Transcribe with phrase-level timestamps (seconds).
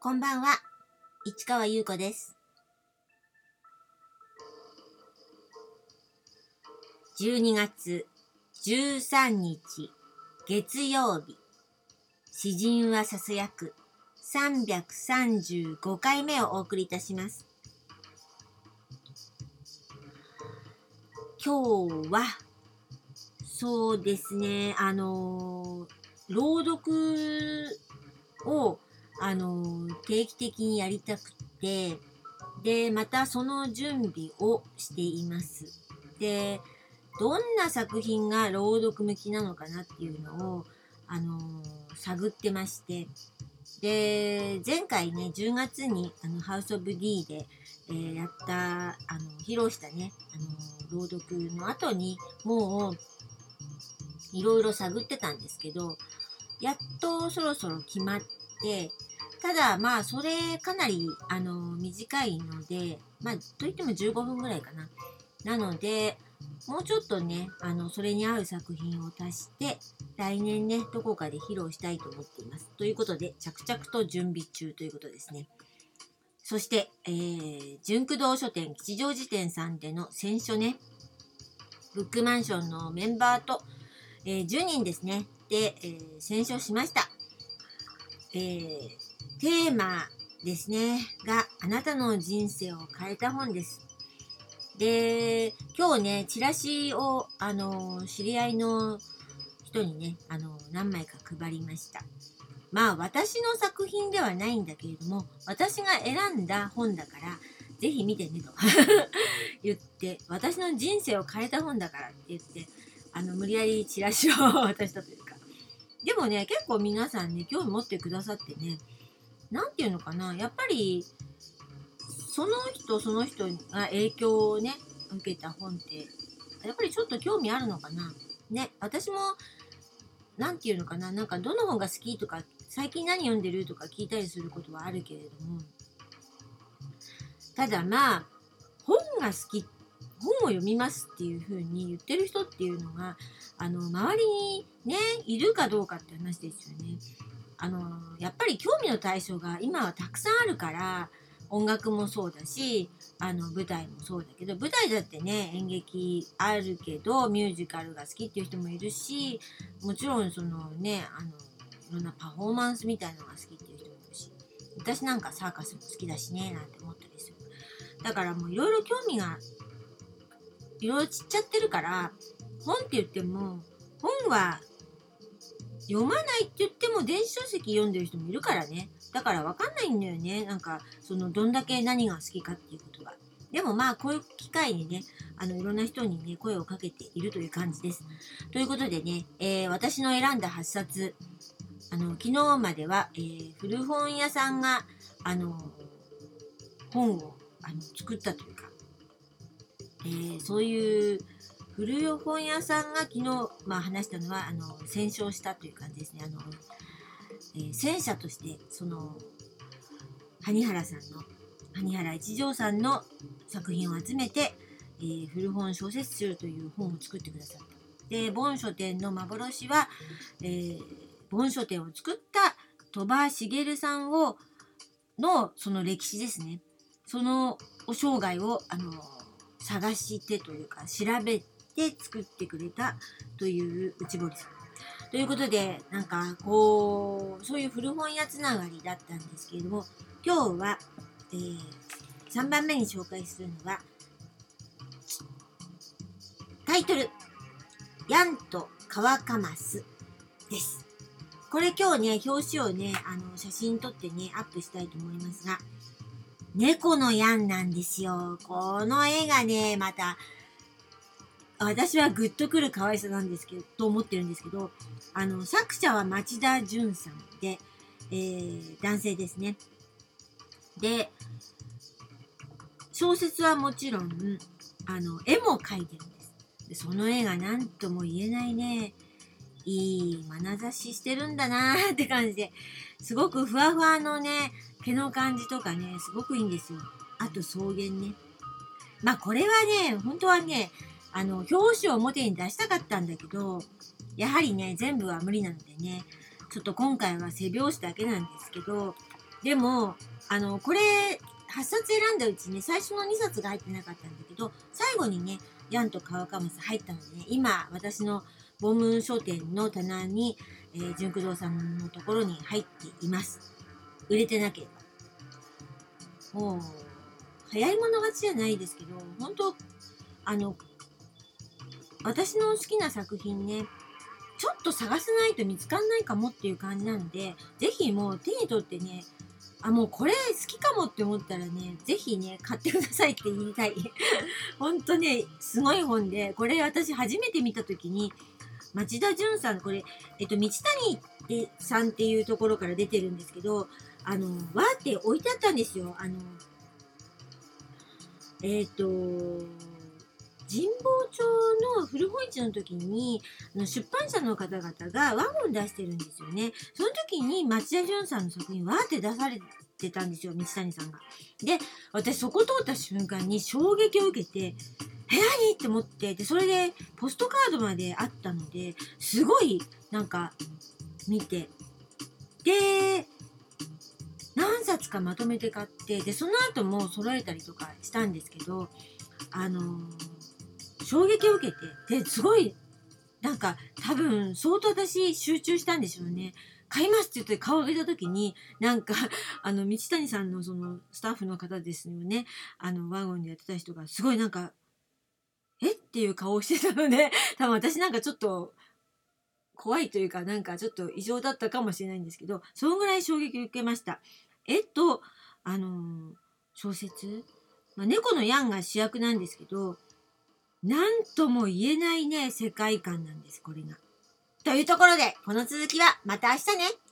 [0.00, 0.60] こんばんは、
[1.24, 2.36] 市川優子です。
[7.20, 8.06] 12月
[8.64, 9.90] 13日
[10.46, 11.36] 月曜日、
[12.30, 13.74] 詩人はささやく
[14.32, 17.44] 335回目をお送りいたします。
[21.44, 22.22] 今日は、
[23.44, 27.66] そうですね、あのー朗読
[28.44, 28.78] を
[29.20, 31.96] あの定期的にやりたくて
[32.62, 35.64] でまたその準備をしています。
[36.18, 36.60] で
[37.18, 40.64] どんな作品が朗読向きなのかなっていうのを
[41.06, 41.38] あの
[41.96, 43.06] 探ってまして。
[43.80, 47.46] で前回ね10月にあのハウス・オブ・ディーで、
[47.90, 52.96] えーやったあの披露したねあの朗読の後にもう
[54.32, 55.96] いろいろ探ってたんですけど
[56.60, 58.20] やっとそろそろ決まっ
[58.60, 58.90] て
[59.40, 64.88] ただまあそれかなりあの短いのでまあといっても15分ぐらいかな。
[65.44, 66.18] なので
[66.66, 69.78] もうちょっとねあのそれに合う作品を足して
[70.16, 72.68] 来年ねどこかで披露したいと思っています。
[72.76, 75.48] ということで着々と準備中ということですね。
[76.42, 80.76] そして、えー、純駆動書店吉祥寺店さんでの選書ね。
[81.94, 83.62] ブックマンションのメンバーと、
[84.24, 85.24] えー10人ですね。
[85.48, 87.08] で、えー選書しました。
[88.34, 89.07] えー
[89.40, 90.08] テーマ
[90.42, 93.86] ですね、があなたの人生を変えた本です。
[94.78, 98.98] で、今日ね、チラシを、あの、知り合いの
[99.64, 102.02] 人にね、あの、何枚か配りました。
[102.72, 107.38] まあ、私の作品ではないんだけれども、私が選んだ本だから、
[107.78, 108.50] ぜひ見てねと
[109.62, 112.66] 言って、私の人生を変えた本だからって言って、
[113.12, 115.36] あの、無理やりチラシを渡したというか。
[116.02, 118.78] でもね、結構皆さんね、興味持ってくださってね、
[119.50, 121.04] なんていうのかなやっぱり
[122.30, 124.74] その人その人が影響をね
[125.10, 126.06] 受けた本って
[126.66, 128.12] やっぱりちょっと興味あるのかな
[128.50, 129.16] ね私も
[130.36, 135.60] なんていうのかななんかどの本が好きとか最近何読んでるとか聞いたりすることはあるけれども
[137.56, 138.26] ただまあ
[138.84, 139.64] 本が好き
[140.20, 143.16] 本を読みますっていう風に言ってる人っていうのが
[143.56, 146.98] あの周りにねいるかどうかって話ですよね。
[147.58, 147.80] あの
[148.18, 151.10] やっぱり興味の対象が今はたくさんあるから
[151.50, 152.88] 音楽もそうだし
[153.18, 159.40] あの舞台もそうだけど舞台だってね演劇あるけどミュージカルが好きっていう人もいるし
[159.82, 164.30] もちろんそのねあのいろんなパフォーマンスみたいのが好きっていう人もいるし
[164.78, 167.34] 私なんかサーカスも好きだしねなんて思ったりする。
[168.02, 169.38] だからもういろいろ興味が
[170.80, 172.12] いろいろちっちゃってるから
[172.64, 173.60] 本って言っても
[174.00, 174.60] 本は
[175.88, 178.90] 読まないって言っても電子書籍読んでる人もいるからね。
[179.12, 180.44] だからわかんないんだよね。
[180.44, 183.14] なんか、その、どんだけ何が好きかっていうことが。
[183.50, 185.02] でもまあ、こういう機会にね、
[185.38, 188.04] あの、いろんな人にね、声をかけているという感じです。
[188.52, 191.14] ということでね、えー私の選んだ8冊、
[191.90, 194.84] あの、昨日までは、えー古本屋さんが、
[195.24, 195.58] あの、
[196.92, 198.64] 本を、あの、作ったというか、
[200.04, 201.18] えーそういう、
[201.78, 203.22] 古本屋さんが昨日、
[203.64, 206.22] まあ、話したのはあの戦勝したという感じですね。
[206.24, 206.40] あの、
[207.54, 209.16] えー戦車としてその
[210.42, 211.22] 萩原さんの
[211.74, 213.04] 萩原一条さんの
[213.46, 214.56] 作品を集めて、
[214.98, 217.64] えー古本小説集という本を作ってくださった。
[218.08, 219.88] で本書店の幻は、
[220.42, 220.80] えー
[221.30, 222.56] 本書店を作った
[222.90, 224.36] 鳥羽茂さんを
[225.16, 226.58] のその歴史ですね。
[227.06, 227.56] その
[227.86, 228.92] お生涯をあの
[229.60, 231.40] 探してというか調べ
[231.78, 232.96] て作ってくれた
[233.38, 235.10] という内堀さん。
[235.10, 239.84] ということでなんかこうそういう古本屋つながりだったんですけれども
[240.24, 240.78] 今日は、
[241.32, 241.58] えー
[242.30, 243.80] 3番目に紹介するのは
[246.66, 247.08] タイトル
[248.06, 249.82] 「ヤンと乾かます」
[250.50, 250.84] です。
[251.50, 255.58] これ今日ね表紙をねあの写真撮ってねアップしたいと思いますが
[256.54, 258.38] 猫のヤンなんですよ。
[258.42, 260.18] この絵がね、また、
[261.58, 264.70] 私はグッとくる可愛さなんですけど、と思ってるんですけど、
[265.12, 267.58] あの、作者は町田純さんで、
[268.10, 269.56] えー、男性ですね。
[270.80, 271.10] で、
[272.92, 274.08] 小説はもちろん、
[274.86, 276.28] あの、絵も描いてるんです。
[276.68, 278.92] でその絵が何とも言えないね、
[279.64, 282.52] いい眼差ししてるんだなー って感じで、
[283.00, 284.52] すごくふわふわのね、
[284.84, 286.80] 毛の感じとかね、すごくいいんですよ。
[287.18, 288.14] あと草原ね。
[289.02, 290.70] まあこれはね、本当はね、
[291.12, 293.60] あの、表紙を表に出したかったんだけど、
[294.16, 296.04] やはりね、全部は無理なのでね、
[296.50, 298.94] ちょっと今回は背表紙だけなんですけど、
[299.42, 299.94] でも、
[300.28, 300.80] あの、これ、
[301.50, 305.38] 8冊選んだうちね、最初の2冊が入ってなかったんだけど、最後にね、
[305.70, 308.22] ヤンとカワカムス入ったのでね、今、私の
[308.60, 310.36] ボムーン書店の棚に、
[310.74, 313.40] えー、純駆動さんのところに入っています。
[314.08, 314.66] 売れてなけれ
[316.34, 316.40] ば。
[316.40, 316.60] もう、
[317.50, 319.54] 早い者勝ちじゃないですけど、本当
[320.24, 320.56] あの、
[322.04, 323.64] 私の好きな作品ね、
[324.38, 329.04] ちょっと探さないと見つかんないかもっていう感じなので、ぜひもう手に取ってね、
[329.60, 333.74] あ、もうこれ好きかもって思ったらね、ぜひね、買ってくださいって言いたい。
[334.58, 338.12] ほんとね、すごい本で、これ私初めて見た時に、
[338.74, 339.82] 町田純さん、これ、
[340.20, 340.48] えっと、道
[341.28, 343.68] 谷さんっていうところから出てるんですけど、
[344.04, 345.96] あの、わーって置いてあったんですよ。
[345.98, 346.14] あの、
[348.42, 348.84] えっ、と、
[350.50, 351.22] 神保町
[351.78, 353.20] の古本市の時に
[353.54, 356.52] あの出版社の方々がワゴン出してるんですよね。
[356.74, 359.38] その時に町田純さんの作品わーって出され
[359.76, 360.98] てたんですよ、道谷さんが。
[361.42, 361.58] で、
[361.92, 364.54] 私そこ通った瞬間に衝撃を受けて、え、
[365.42, 369.60] 何って思って、で、それでポストカードまであったので、すごい
[369.90, 370.32] なんか
[371.06, 371.48] 見て、
[372.42, 373.06] で、
[374.34, 378.68] 何冊かまとめて買って、で、その後も揃えたりとかしたんですけど、
[379.30, 380.07] あのー
[380.88, 382.54] 衝撃を受けて、で、すごい、
[383.20, 386.32] なんか、多分、相当私、集中したんでしょうね。
[386.70, 388.94] 買いますって言って顔を上げた時に、なんか、
[389.42, 392.26] あの、道谷さんのその、スタッフの方ですよね。
[392.56, 394.54] あの、ワゴンでやってた人が、すごいなんか、
[395.60, 395.72] え？
[395.72, 398.54] っていう顔をしてたので、 多分私なんかちょっと、
[399.54, 404.00] 怖いというか、なんかちょっと異常だったかもしれないんですけど、そのぐらい衝撃を受けました。
[404.46, 405.02] えっと、
[405.44, 406.14] あの
[406.54, 407.24] 小説、
[407.76, 409.76] まあ、猫のヤンが主役なんですけど、
[410.62, 413.76] 何とも言えないね、世界観なんです、これが。
[414.44, 416.87] というところで、この続きはまた明日ね。